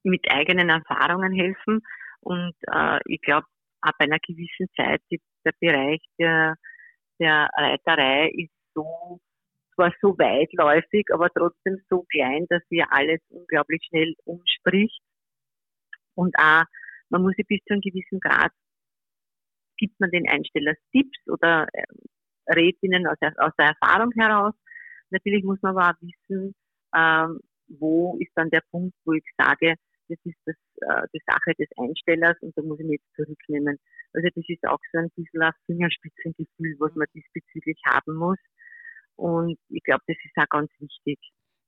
mit 0.02 0.30
eigenen 0.30 0.70
Erfahrungen 0.70 1.32
helfen. 1.32 1.82
Und 2.20 2.54
äh, 2.72 3.00
ich 3.06 3.20
glaube, 3.20 3.46
ab 3.80 3.94
einer 3.98 4.18
gewissen 4.18 4.68
Zeit 4.76 5.02
ist 5.08 5.24
der 5.44 5.52
Bereich 5.58 6.00
der, 6.18 6.54
der 7.18 7.48
Reiterei 7.56 8.30
ist 8.30 8.52
so 8.74 9.20
zwar 9.74 9.92
so 10.00 10.18
weitläufig, 10.18 11.06
aber 11.12 11.30
trotzdem 11.30 11.78
so 11.88 12.04
klein, 12.10 12.46
dass 12.50 12.62
sie 12.68 12.82
alles 12.82 13.20
unglaublich 13.30 13.82
schnell 13.88 14.14
umspricht. 14.24 15.00
Und 16.14 16.34
auch, 16.38 16.64
man 17.08 17.22
muss 17.22 17.34
sich 17.36 17.46
bis 17.46 17.60
zu 17.66 17.74
einem 17.74 17.82
gewissen 17.82 18.20
Grad, 18.20 18.52
gibt 19.76 19.98
man 19.98 20.10
den 20.10 20.28
Einstellers 20.28 20.76
Tipps 20.92 21.18
oder 21.26 21.66
äh, 21.72 21.84
rät 22.52 22.76
ihnen 22.82 23.06
aus 23.06 23.16
der, 23.20 23.32
aus 23.38 23.52
der 23.58 23.74
Erfahrung 23.74 24.12
heraus. 24.12 24.54
Natürlich 25.10 25.42
muss 25.44 25.60
man 25.62 25.76
aber 25.76 25.90
auch 25.90 26.02
wissen, 26.02 26.54
ähm, 26.94 27.40
wo 27.68 28.16
ist 28.20 28.32
dann 28.34 28.50
der 28.50 28.62
Punkt, 28.70 28.94
wo 29.04 29.12
ich 29.12 29.24
sage, 29.38 29.74
das 30.08 30.18
ist 30.24 30.38
das, 30.44 30.56
äh, 30.82 31.06
die 31.14 31.22
Sache 31.26 31.54
des 31.58 31.68
Einstellers 31.78 32.36
und 32.40 32.56
da 32.56 32.62
muss 32.62 32.80
ich 32.80 32.86
mich 32.86 33.00
jetzt 33.00 33.14
zurücknehmen. 33.16 33.78
Also 34.12 34.28
das 34.34 34.44
ist 34.48 34.66
auch 34.66 34.78
so 34.92 34.98
ein 34.98 35.10
bisschen 35.14 35.42
ein 35.42 35.52
Fingerspitzengefühl, 35.66 36.76
was 36.78 36.94
man 36.94 37.06
diesbezüglich 37.14 37.80
haben 37.86 38.16
muss. 38.16 38.38
Und 39.16 39.58
ich 39.68 39.82
glaube, 39.82 40.02
das 40.06 40.16
ist 40.24 40.36
auch 40.36 40.48
ganz 40.48 40.70
wichtig. 40.78 41.18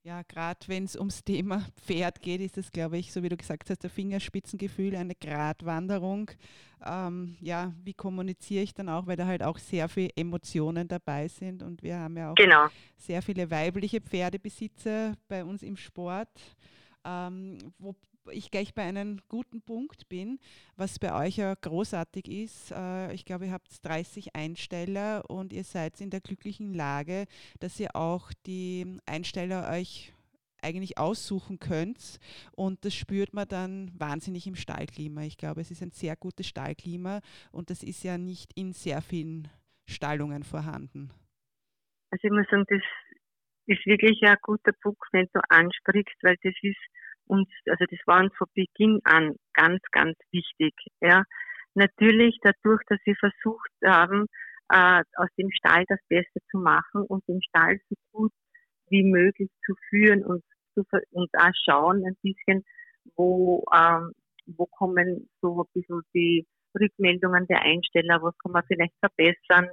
Ja, 0.04 0.22
gerade 0.22 0.58
wenn 0.66 0.82
es 0.82 0.96
ums 0.96 1.22
Thema 1.22 1.64
Pferd 1.80 2.22
geht, 2.22 2.40
ist 2.40 2.58
es, 2.58 2.72
glaube 2.72 2.98
ich, 2.98 3.12
so 3.12 3.22
wie 3.22 3.28
du 3.28 3.36
gesagt 3.36 3.70
hast, 3.70 3.84
der 3.84 3.90
Fingerspitzengefühl, 3.90 4.96
eine 4.96 5.14
Gratwanderung. 5.14 6.28
Ähm, 6.84 7.36
ja, 7.40 7.72
wie 7.84 7.94
kommuniziere 7.94 8.64
ich 8.64 8.74
dann 8.74 8.88
auch, 8.88 9.06
weil 9.06 9.16
da 9.16 9.26
halt 9.26 9.44
auch 9.44 9.58
sehr 9.58 9.88
viele 9.88 10.10
Emotionen 10.16 10.88
dabei 10.88 11.28
sind 11.28 11.62
und 11.62 11.84
wir 11.84 11.98
haben 11.98 12.16
ja 12.16 12.32
auch 12.32 12.34
genau. 12.34 12.66
sehr 12.96 13.22
viele 13.22 13.48
weibliche 13.48 14.00
Pferdebesitzer 14.00 15.14
bei 15.28 15.44
uns 15.44 15.62
im 15.62 15.76
Sport. 15.76 16.30
Ähm, 17.04 17.58
wo, 17.78 17.94
ich 18.30 18.50
gleich 18.50 18.74
bei 18.74 18.82
einem 18.82 19.20
guten 19.28 19.62
Punkt 19.62 20.08
bin, 20.08 20.38
was 20.76 20.98
bei 20.98 21.12
euch 21.26 21.36
ja 21.36 21.54
großartig 21.54 22.28
ist. 22.28 22.72
Äh, 22.72 23.12
ich 23.14 23.24
glaube, 23.24 23.46
ihr 23.46 23.52
habt 23.52 23.84
30 23.84 24.36
Einsteller 24.36 25.28
und 25.28 25.52
ihr 25.52 25.64
seid 25.64 26.00
in 26.00 26.10
der 26.10 26.20
glücklichen 26.20 26.74
Lage, 26.74 27.26
dass 27.60 27.80
ihr 27.80 27.96
auch 27.96 28.32
die 28.46 28.98
Einsteller 29.06 29.68
euch 29.70 30.12
eigentlich 30.62 30.96
aussuchen 30.98 31.58
könnt. 31.58 32.18
Und 32.52 32.84
das 32.84 32.94
spürt 32.94 33.34
man 33.34 33.48
dann 33.48 33.90
wahnsinnig 33.98 34.46
im 34.46 34.54
Stallklima. 34.54 35.22
Ich 35.22 35.36
glaube, 35.36 35.60
es 35.60 35.70
ist 35.70 35.82
ein 35.82 35.90
sehr 35.90 36.16
gutes 36.16 36.46
Stallklima 36.46 37.20
und 37.50 37.70
das 37.70 37.82
ist 37.82 38.04
ja 38.04 38.16
nicht 38.16 38.52
in 38.54 38.72
sehr 38.72 39.02
vielen 39.02 39.48
Stallungen 39.86 40.44
vorhanden. 40.44 41.10
Also 42.10 42.28
ich 42.28 42.30
muss 42.30 42.46
sagen, 42.50 42.64
das 42.68 42.82
ist 43.72 43.86
wirklich 43.86 44.20
ein 44.22 44.36
guter 44.42 44.72
Punkt, 44.82 45.02
wenn 45.12 45.28
du 45.32 45.40
ansprichst, 45.48 46.16
weil 46.22 46.36
das 46.42 46.54
ist 46.62 46.76
uns, 47.26 47.48
also 47.66 47.84
das 47.88 47.98
war 48.06 48.20
uns 48.20 48.34
von 48.36 48.48
Beginn 48.54 49.00
an 49.04 49.36
ganz, 49.54 49.80
ganz 49.92 50.16
wichtig. 50.30 50.74
Ja. 51.00 51.24
Natürlich 51.74 52.38
dadurch, 52.42 52.82
dass 52.88 52.98
wir 53.04 53.16
versucht 53.16 53.70
haben, 53.84 54.26
äh, 54.68 55.02
aus 55.16 55.28
dem 55.38 55.50
Stall 55.52 55.84
das 55.88 56.00
Beste 56.08 56.40
zu 56.50 56.58
machen 56.58 57.02
und 57.02 57.26
den 57.28 57.42
Stall 57.42 57.78
so 57.88 57.96
gut 58.12 58.32
wie 58.88 59.04
möglich 59.04 59.50
zu 59.64 59.74
führen 59.88 60.24
und, 60.24 60.42
zu, 60.74 60.84
und 61.10 61.30
auch 61.38 61.52
schauen 61.64 62.04
ein 62.06 62.16
bisschen, 62.22 62.64
wo, 63.16 63.64
ähm, 63.74 64.12
wo 64.46 64.66
kommen 64.66 65.28
so 65.40 65.62
ein 65.62 65.68
bisschen 65.72 66.02
die 66.14 66.46
Rückmeldungen 66.78 67.46
der 67.46 67.62
Einsteller, 67.62 68.22
was 68.22 68.36
kann 68.38 68.52
man 68.52 68.64
vielleicht 68.66 68.94
verbessern. 68.98 69.68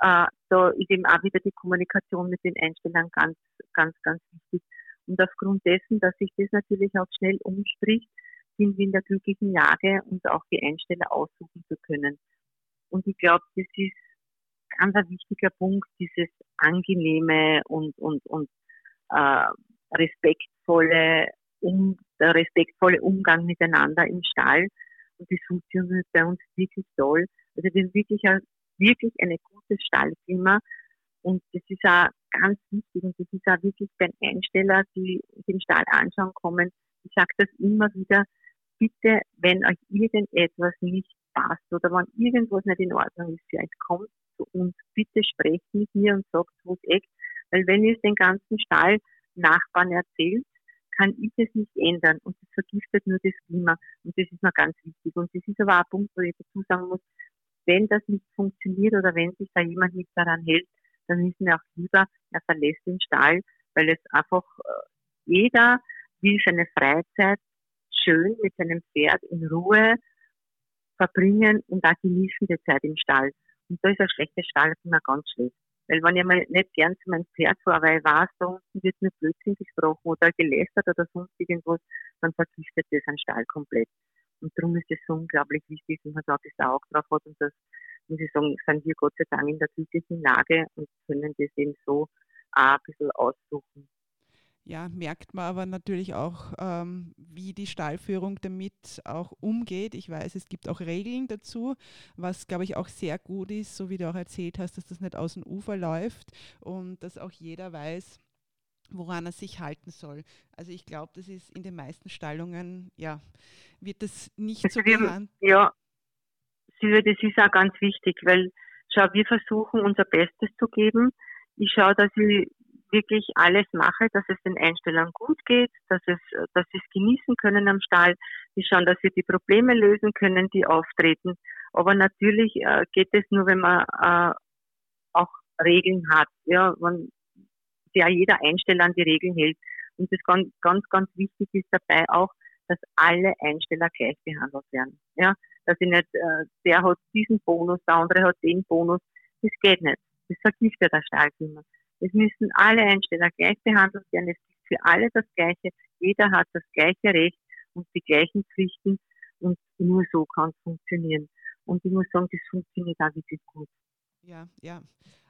Äh, 0.00 0.26
da 0.54 0.68
ist 0.70 0.90
eben 0.90 1.04
auch 1.04 1.22
wieder 1.24 1.40
die 1.40 1.50
Kommunikation 1.50 2.30
mit 2.30 2.38
den 2.44 2.54
Einstellern 2.60 3.08
ganz, 3.10 3.36
ganz, 3.72 3.96
ganz 4.02 4.22
wichtig. 4.30 4.62
Und 5.06 5.20
aufgrund 5.20 5.66
dessen, 5.66 5.98
dass 5.98 6.16
sich 6.18 6.30
das 6.36 6.48
natürlich 6.52 6.92
auch 6.94 7.06
schnell 7.18 7.38
umspricht, 7.42 8.08
sind 8.56 8.78
wir 8.78 8.86
in 8.86 8.92
der 8.92 9.02
glücklichen 9.02 9.52
Lage, 9.52 10.00
uns 10.06 10.24
auch 10.26 10.42
die 10.52 10.62
Einsteller 10.62 11.10
aussuchen 11.10 11.64
zu 11.66 11.74
können. 11.82 12.18
Und 12.88 13.04
ich 13.08 13.16
glaube, 13.18 13.42
das 13.56 13.66
ist 13.74 13.96
ganz 14.78 14.94
ein 14.94 15.10
wichtiger 15.10 15.50
Punkt, 15.58 15.88
dieses 15.98 16.30
angenehme 16.58 17.62
und, 17.66 17.98
und, 17.98 18.24
und 18.26 18.48
äh, 19.10 19.46
respektvolle, 19.92 21.26
um, 21.60 21.96
der 22.20 22.34
respektvolle 22.36 23.02
Umgang 23.02 23.44
miteinander 23.44 24.06
im 24.06 24.22
Stall. 24.22 24.68
Und 25.18 25.30
das 25.30 25.40
funktioniert 25.48 26.06
bei 26.12 26.24
uns 26.24 26.38
wirklich 26.54 26.86
toll. 26.96 27.26
Also 27.56 27.68
wir 27.72 27.82
haben 27.82 27.94
wirklich, 27.94 28.22
ein, 28.24 28.40
wirklich 28.78 29.12
eine 29.20 29.38
gutes 29.38 29.84
Stallklima. 29.86 30.58
Und 31.22 31.42
das 31.52 31.62
ist 31.68 31.84
auch 31.84 32.08
ganz 32.30 32.58
wichtig 32.70 33.02
und 33.02 33.18
das 33.18 33.26
ist 33.32 33.46
auch 33.46 33.62
wirklich 33.62 33.90
bei 33.98 34.10
Einsteller, 34.22 34.82
die 34.94 35.22
den 35.48 35.60
Stall 35.60 35.84
anschauen 35.86 36.32
kommen. 36.34 36.70
Ich 37.04 37.12
sage 37.14 37.32
das 37.38 37.48
immer 37.58 37.88
wieder, 37.94 38.24
bitte, 38.78 39.20
wenn 39.38 39.64
euch 39.64 39.78
irgendetwas 39.88 40.74
nicht 40.80 41.10
passt 41.32 41.72
oder 41.72 41.90
wenn 41.90 42.06
irgendwas 42.22 42.64
nicht 42.64 42.80
in 42.80 42.92
Ordnung 42.92 43.34
ist 43.34 43.58
euch, 43.58 43.70
kommt 43.78 44.08
zu 44.36 44.46
uns, 44.52 44.74
bitte 44.94 45.22
sprecht 45.24 45.64
mit 45.72 45.88
mir 45.94 46.14
und 46.14 46.26
sagt, 46.32 46.50
wo 46.64 46.74
es 46.74 46.80
echt, 46.82 47.08
weil 47.50 47.66
wenn 47.66 47.84
ihr 47.84 47.94
es 47.94 48.00
den 48.02 48.14
ganzen 48.14 48.58
Stall 48.58 48.98
Nachbarn 49.34 49.92
erzählt, 49.92 50.44
kann 50.96 51.14
ich 51.20 51.32
es 51.36 51.52
nicht 51.54 51.76
ändern 51.76 52.18
und 52.22 52.36
das 52.40 52.48
vergiftet 52.54 53.06
nur 53.06 53.18
das 53.22 53.32
Klima 53.46 53.76
und 54.04 54.16
das 54.16 54.26
ist 54.30 54.42
mir 54.42 54.52
ganz 54.52 54.76
wichtig 54.84 55.16
und 55.16 55.30
das 55.34 55.42
ist 55.46 55.60
aber 55.60 55.74
auch 55.74 55.84
ein 55.84 55.90
Punkt, 55.90 56.10
wo 56.14 56.22
ich 56.22 56.34
dazu 56.38 56.62
sagen 56.68 56.88
muss, 56.88 57.00
wenn 57.66 57.86
das 57.88 58.02
nicht 58.06 58.24
funktioniert 58.34 58.94
oder 58.94 59.14
wenn 59.14 59.32
sich 59.32 59.50
da 59.54 59.62
jemand 59.62 59.94
nicht 59.94 60.10
daran 60.14 60.44
hält, 60.46 60.66
dann 61.08 61.26
ist 61.26 61.40
mir 61.40 61.54
auch 61.54 61.64
lieber, 61.76 62.06
er 62.30 62.40
verlässt 62.46 62.86
den 62.86 63.00
Stall, 63.00 63.40
weil 63.74 63.90
es 63.90 63.98
einfach 64.10 64.44
äh, 64.64 64.86
jeder 65.26 65.80
will 66.20 66.38
seine 66.44 66.66
Freizeit 66.76 67.38
schön 67.90 68.36
mit 68.42 68.54
seinem 68.56 68.82
Pferd 68.92 69.22
in 69.30 69.46
Ruhe 69.46 69.96
verbringen 70.96 71.62
und 71.66 71.84
auch 71.84 71.94
genießen 72.02 72.46
die 72.46 72.56
Zeit 72.66 72.82
im 72.82 72.96
Stall. 72.96 73.30
Und 73.68 73.78
da 73.82 73.90
ist 73.90 74.00
ein 74.00 74.08
schlechtes 74.08 74.46
Stall 74.46 74.74
immer 74.84 75.00
ganz 75.04 75.28
schlecht. 75.30 75.54
Weil 75.88 76.02
wenn 76.02 76.16
ich 76.16 76.24
mal 76.24 76.44
nicht 76.48 76.72
gern 76.74 76.94
zu 77.02 77.10
meinem 77.10 77.26
Pferd 77.36 77.58
fahre, 77.62 77.82
weil 77.82 77.98
ich 77.98 78.04
weiß, 78.04 78.28
da 78.38 78.46
unten 78.46 78.82
wird 78.82 78.94
mir 79.00 79.10
Blödsinn 79.20 79.54
gesprochen 79.54 80.00
oder 80.04 80.30
gelästert 80.32 80.86
oder 80.88 81.06
sonst 81.12 81.32
irgendwas, 81.38 81.80
dann 82.20 82.32
vergiftet 82.32 82.86
das 82.90 83.02
einen 83.06 83.18
Stall 83.18 83.44
komplett. 83.46 83.88
Und 84.44 84.52
darum 84.56 84.76
ist 84.76 84.90
es 84.90 84.98
so 85.06 85.14
unglaublich 85.14 85.62
wichtig, 85.68 86.00
dass 86.04 86.14
man 86.14 86.22
da 86.26 86.36
das 86.42 86.66
auch 86.66 86.80
drauf 86.90 87.06
hat. 87.10 87.26
Und 87.26 87.36
das, 87.40 87.52
muss 88.08 88.20
ich 88.20 88.30
sagen, 88.32 88.54
sind 88.66 88.84
wir 88.84 88.94
Gott 88.94 89.14
sei 89.16 89.24
Dank 89.30 89.48
in 89.48 89.58
der 89.58 89.68
glücklichen 89.74 90.20
Lage 90.20 90.66
und 90.74 90.88
können 91.06 91.34
das 91.38 91.48
eben 91.56 91.74
so 91.86 92.08
auch 92.52 92.74
ein 92.74 92.78
bisschen 92.86 93.10
aussuchen 93.12 93.88
ja, 94.66 94.88
merkt 94.88 95.34
man 95.34 95.44
aber 95.44 95.66
natürlich 95.66 96.14
auch, 96.14 96.54
ähm, 96.58 97.14
wie 97.18 97.52
die 97.52 97.66
Stallführung 97.66 98.38
damit 98.40 99.02
auch 99.04 99.32
umgeht. 99.40 99.94
Ich 99.94 100.08
weiß, 100.08 100.34
es 100.34 100.48
gibt 100.48 100.68
auch 100.68 100.80
Regeln 100.80 101.26
dazu, 101.26 101.74
was, 102.16 102.46
glaube 102.46 102.64
ich, 102.64 102.76
auch 102.76 102.88
sehr 102.88 103.18
gut 103.18 103.50
ist, 103.50 103.76
so 103.76 103.90
wie 103.90 103.98
du 103.98 104.08
auch 104.08 104.14
erzählt 104.14 104.58
hast, 104.58 104.78
dass 104.78 104.86
das 104.86 105.00
nicht 105.00 105.16
aus 105.16 105.34
dem 105.34 105.42
Ufer 105.42 105.76
läuft 105.76 106.30
und 106.60 107.02
dass 107.02 107.18
auch 107.18 107.30
jeder 107.30 107.72
weiß, 107.72 108.20
woran 108.90 109.26
er 109.26 109.32
sich 109.32 109.60
halten 109.60 109.90
soll. 109.90 110.22
Also 110.56 110.72
ich 110.72 110.86
glaube, 110.86 111.12
das 111.14 111.28
ist 111.28 111.50
in 111.56 111.62
den 111.62 111.74
meisten 111.74 112.08
Stallungen, 112.08 112.90
ja, 112.96 113.20
wird 113.80 114.02
das 114.02 114.30
nicht 114.36 114.70
so 114.70 114.82
gehandhabt. 114.82 115.28
Ja, 115.40 115.72
das 116.80 117.16
ist 117.22 117.38
auch 117.38 117.50
ganz 117.50 117.72
wichtig, 117.80 118.16
weil 118.22 118.52
schau, 118.92 119.06
wir 119.12 119.24
versuchen 119.24 119.80
unser 119.80 120.04
Bestes 120.04 120.50
zu 120.58 120.66
geben. 120.68 121.12
Ich 121.56 121.72
schaue, 121.74 121.94
dass 121.94 122.10
ich 122.16 122.48
wirklich 122.90 123.26
alles 123.34 123.66
mache, 123.72 124.08
dass 124.12 124.24
es 124.28 124.36
den 124.44 124.56
Einstellern 124.56 125.10
gut 125.14 125.44
geht, 125.46 125.70
dass 125.88 126.00
es, 126.06 126.18
dass 126.54 126.64
sie 126.70 126.78
es 126.78 126.90
genießen 126.92 127.34
können 127.36 127.68
am 127.68 127.80
Stall. 127.80 128.14
Wir 128.54 128.64
schauen, 128.64 128.86
dass 128.86 128.96
wir 129.02 129.10
die 129.10 129.24
Probleme 129.24 129.74
lösen 129.74 130.12
können, 130.12 130.48
die 130.54 130.64
auftreten. 130.64 131.34
Aber 131.72 131.94
natürlich 131.94 132.54
äh, 132.56 132.84
geht 132.92 133.08
es 133.12 133.24
nur, 133.30 133.46
wenn 133.46 133.58
man 133.58 133.84
äh, 134.00 134.34
auch 135.12 135.32
Regeln 135.62 136.04
hat, 136.10 136.28
ja, 136.44 136.74
wenn 136.78 137.08
ja 137.94 138.08
jeder 138.08 138.38
Einsteller 138.42 138.84
an 138.84 138.94
die 138.94 139.02
Regeln 139.02 139.34
hält. 139.36 139.56
Und 139.96 140.10
das 140.12 140.20
ganz, 140.24 140.48
ganz, 140.60 140.84
ganz 140.88 141.08
wichtig 141.14 141.48
ist 141.52 141.68
dabei 141.70 142.04
auch, 142.08 142.30
dass 142.68 142.78
alle 142.96 143.34
Einsteller 143.40 143.88
gleich 143.90 144.16
behandelt 144.24 144.64
werden. 144.72 144.98
Ja, 145.16 145.34
dass 145.66 145.76
ich 145.80 145.88
nicht, 145.88 146.08
äh, 146.14 146.44
der 146.64 146.82
hat 146.82 146.98
diesen 147.12 147.40
Bonus, 147.40 147.80
der 147.86 147.96
andere 147.96 148.24
hat 148.24 148.36
den 148.42 148.64
Bonus. 148.64 149.00
Das 149.42 149.52
geht 149.62 149.82
nicht. 149.82 149.98
Das 150.28 150.38
vergiftet 150.40 150.92
der 150.92 151.02
Stallklima. 151.02 151.62
Es 152.00 152.12
müssen 152.12 152.50
alle 152.54 152.82
Einsteller 152.82 153.30
gleich 153.36 153.58
behandelt 153.62 154.04
werden. 154.10 154.30
Es 154.30 154.36
gilt 154.46 154.68
für 154.68 154.84
alle 154.84 155.08
das 155.12 155.24
Gleiche. 155.36 155.70
Jeder 156.00 156.30
hat 156.30 156.46
das 156.52 156.62
gleiche 156.72 157.14
Recht 157.14 157.38
und 157.74 157.86
die 157.94 158.00
gleichen 158.00 158.44
Pflichten. 158.54 158.98
Und 159.40 159.58
nur 159.78 160.04
so 160.10 160.24
kann 160.26 160.50
es 160.50 160.56
funktionieren. 160.62 161.28
Und 161.66 161.84
ich 161.84 161.92
muss 161.92 162.06
sagen, 162.12 162.28
das 162.30 162.40
funktioniert 162.50 162.98
auch 163.00 163.14
wirklich 163.14 163.40
gut. 163.46 163.68
Ja, 164.26 164.48
ja. 164.62 164.82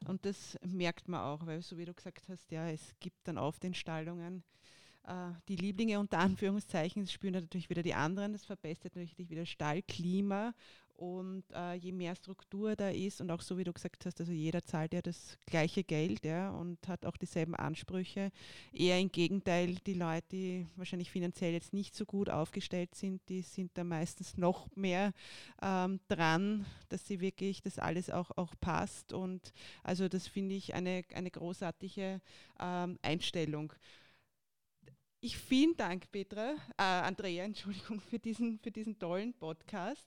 Und 0.06 0.24
das 0.24 0.58
merkt 0.64 1.08
man 1.08 1.20
auch, 1.20 1.46
weil 1.46 1.62
so 1.62 1.76
wie 1.78 1.84
du 1.84 1.94
gesagt 1.94 2.28
hast, 2.28 2.50
ja, 2.50 2.68
es 2.68 2.94
gibt 3.00 3.26
dann 3.26 3.38
auf 3.38 3.58
den 3.58 3.74
Stallungen 3.74 4.44
die 5.48 5.56
Lieblinge 5.56 6.00
unter 6.00 6.18
Anführungszeichen, 6.18 7.06
spüren 7.06 7.34
natürlich 7.34 7.68
wieder 7.68 7.82
die 7.82 7.94
anderen, 7.94 8.32
das 8.32 8.44
verbessert 8.44 8.96
natürlich 8.96 9.30
wieder 9.30 9.44
Stallklima 9.44 10.54
und 10.96 11.44
äh, 11.52 11.74
je 11.74 11.92
mehr 11.92 12.14
Struktur 12.14 12.76
da 12.76 12.88
ist 12.88 13.20
und 13.20 13.30
auch 13.30 13.40
so 13.40 13.58
wie 13.58 13.64
du 13.64 13.72
gesagt 13.72 14.06
hast, 14.06 14.20
also 14.20 14.32
jeder 14.32 14.62
zahlt 14.62 14.94
ja 14.94 15.02
das 15.02 15.38
gleiche 15.46 15.82
Geld 15.82 16.24
ja, 16.24 16.50
und 16.50 16.78
hat 16.86 17.04
auch 17.04 17.16
dieselben 17.16 17.54
Ansprüche. 17.54 18.30
Eher 18.72 19.00
im 19.00 19.10
Gegenteil, 19.10 19.74
die 19.86 19.94
Leute, 19.94 20.26
die 20.30 20.66
wahrscheinlich 20.76 21.10
finanziell 21.10 21.52
jetzt 21.52 21.72
nicht 21.72 21.96
so 21.96 22.04
gut 22.04 22.30
aufgestellt 22.30 22.94
sind, 22.94 23.20
die 23.28 23.42
sind 23.42 23.72
da 23.74 23.82
meistens 23.82 24.36
noch 24.36 24.68
mehr 24.76 25.12
ähm, 25.62 26.00
dran, 26.08 26.64
dass 26.88 27.06
sie 27.06 27.20
wirklich 27.20 27.60
das 27.60 27.78
alles 27.78 28.10
auch, 28.10 28.30
auch 28.36 28.54
passt. 28.60 29.12
Und 29.12 29.52
also 29.82 30.08
das 30.08 30.28
finde 30.28 30.54
ich 30.54 30.74
eine, 30.74 31.02
eine 31.14 31.30
großartige 31.30 32.20
ähm, 32.60 32.98
Einstellung. 33.02 33.72
Ich 35.26 35.38
vielen 35.38 35.74
Dank, 35.74 36.12
Petra, 36.12 36.50
äh, 36.76 36.82
Andrea, 36.82 37.44
Entschuldigung, 37.46 37.98
für 37.98 38.18
diesen, 38.18 38.58
für 38.58 38.70
diesen 38.70 38.98
tollen 38.98 39.32
Podcast. 39.32 40.06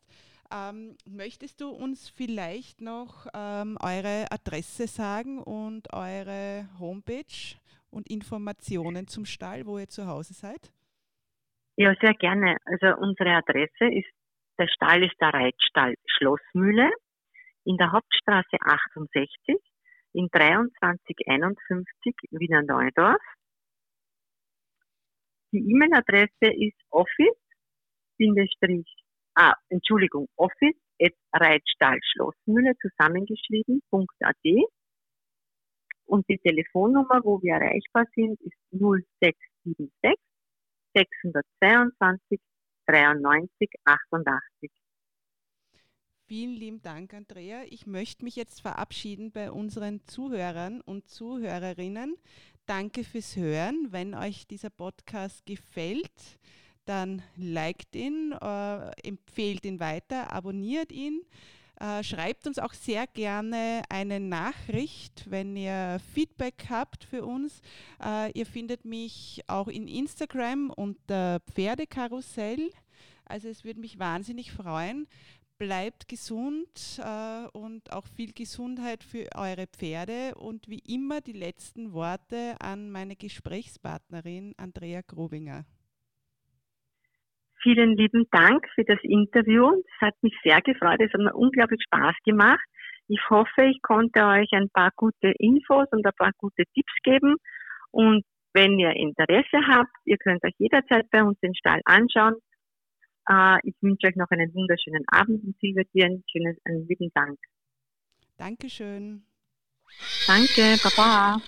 Ähm, 0.54 0.96
möchtest 1.10 1.60
du 1.60 1.70
uns 1.70 2.08
vielleicht 2.08 2.82
noch 2.82 3.26
ähm, 3.34 3.80
eure 3.82 4.28
Adresse 4.30 4.86
sagen 4.86 5.42
und 5.42 5.92
eure 5.92 6.70
Homepage 6.78 7.58
und 7.90 8.08
Informationen 8.12 9.08
zum 9.08 9.26
Stall, 9.26 9.66
wo 9.66 9.80
ihr 9.80 9.88
zu 9.88 10.06
Hause 10.06 10.36
seid? 10.36 10.72
Ja, 11.78 11.96
sehr 12.00 12.14
gerne. 12.14 12.58
Also 12.66 12.96
unsere 13.02 13.38
Adresse 13.38 13.86
ist, 13.90 14.14
der 14.60 14.68
Stall 14.68 15.04
ist 15.04 15.20
der 15.20 15.34
Reitstall 15.34 15.96
Schlossmühle 16.06 16.92
in 17.66 17.78
der 17.78 17.92
Hauptstraße 17.92 18.58
68 18.62 19.34
in 20.14 20.30
2351 20.32 22.14
Wiener 22.30 22.62
Neudorf. 22.62 23.22
Die 25.58 25.72
E-Mail-Adresse 25.72 26.54
ist 26.54 26.78
office 26.92 27.36
ah, 29.34 29.56
Entschuldigung, 29.70 30.28
office 30.36 30.76
at 31.02 31.14
zusammengeschrieben.at 32.80 34.70
und 36.06 36.30
die 36.30 36.38
Telefonnummer, 36.38 37.22
wo 37.24 37.42
wir 37.42 37.56
erreichbar 37.56 38.06
sind, 38.14 38.40
ist 38.42 38.56
0676 38.72 40.14
622 40.94 42.40
93 42.86 43.70
88. 43.84 44.72
Vielen 46.28 46.54
lieben 46.54 46.82
Dank, 46.82 47.14
Andrea. 47.14 47.64
Ich 47.70 47.88
möchte 47.88 48.24
mich 48.26 48.36
jetzt 48.36 48.62
verabschieden 48.62 49.32
bei 49.32 49.50
unseren 49.50 50.02
Zuhörern 50.06 50.82
und 50.82 51.08
Zuhörerinnen. 51.08 52.16
Danke 52.68 53.06
fürs 53.06 53.38
Hören. 53.38 53.88
Wenn 53.92 54.14
euch 54.14 54.46
dieser 54.46 54.70
Podcast 54.70 55.46
gefällt, 55.46 56.12
dann 56.84 57.22
liked 57.38 57.96
ihn, 57.96 58.34
äh, 58.34 58.92
empfehlt 59.08 59.64
ihn 59.64 59.80
weiter, 59.80 60.34
abonniert 60.34 60.92
ihn. 60.92 61.22
Äh, 61.80 62.04
schreibt 62.04 62.46
uns 62.46 62.60
auch 62.60 62.74
sehr 62.74 63.08
gerne 63.08 63.84
eine 63.88 64.20
Nachricht, 64.20 65.28
wenn 65.30 65.56
ihr 65.56 66.02
Feedback 66.14 66.66
habt 66.70 67.06
für 67.06 67.24
uns. 67.24 67.62
Äh, 68.04 68.34
ihr 68.38 68.46
findet 68.46 68.84
mich 68.84 69.46
auch 69.48 69.70
in 69.70 69.88
Instagram 69.88 70.70
unter 70.70 71.40
Pferdekarussell. 71.50 72.72
Also 73.24 73.48
es 73.48 73.64
würde 73.64 73.80
mich 73.80 73.98
wahnsinnig 73.98 74.52
freuen, 74.52 75.08
bleibt 75.58 76.08
gesund 76.08 77.00
äh, 77.00 77.48
und 77.58 77.92
auch 77.92 78.06
viel 78.08 78.34
Gesundheit 78.34 79.04
für 79.04 79.28
eure 79.36 79.68
Pferde. 79.68 80.36
Und 80.36 80.68
wie 80.68 80.82
immer 80.88 81.22
die 81.22 81.34
letzten 81.34 81.94
Worte 81.94 82.56
an 82.60 82.92
meine 82.92 83.16
Gesprächspartnerin 83.16 84.54
Andrea 84.58 85.02
Grobinger. 85.02 85.66
Vielen 87.64 87.98
lieben 87.98 88.26
Dank 88.32 88.68
für 88.76 88.84
das 88.84 89.00
Interview. 89.02 89.72
Es 89.72 90.02
hat 90.02 90.14
mich 90.22 90.34
sehr 90.44 90.62
gefreut. 90.62 91.00
Es 91.00 91.12
hat 91.12 91.22
mir 91.22 91.34
unglaublich 91.34 91.82
Spaß 91.84 92.16
gemacht. 92.24 92.66
Ich 93.08 93.20
hoffe, 93.30 93.64
ich 93.64 93.82
konnte 93.82 94.24
euch 94.24 94.52
ein 94.52 94.70
paar 94.70 94.92
gute 94.96 95.34
Infos 95.40 95.88
und 95.92 96.06
ein 96.06 96.14
paar 96.18 96.32
gute 96.38 96.64
Tipps 96.74 96.94
geben. 97.04 97.36
Und 97.92 98.24
wenn 98.54 98.78
ihr 98.80 98.92
Interesse 98.92 99.60
habt, 99.68 99.92
ihr 100.06 100.18
könnt 100.18 100.44
euch 100.44 100.54
jederzeit 100.58 101.10
bei 101.12 101.24
uns 101.24 101.40
den 101.40 101.56
Stall 101.56 101.82
anschauen. 101.86 102.36
Äh, 103.30 103.60
ich 103.64 103.76
wünsche 103.82 104.08
euch 104.08 104.16
noch 104.16 104.30
einen 104.30 104.54
wunderschönen 104.54 105.04
Abend 105.08 105.44
und 105.44 105.56
Silbertieren. 105.60 106.24
Schönes, 106.32 106.58
einen 106.66 106.88
lieben 106.88 107.12
Dank. 107.14 107.40
Dankeschön. 108.38 109.24
Danke, 110.28 110.78
Baba. 110.84 111.42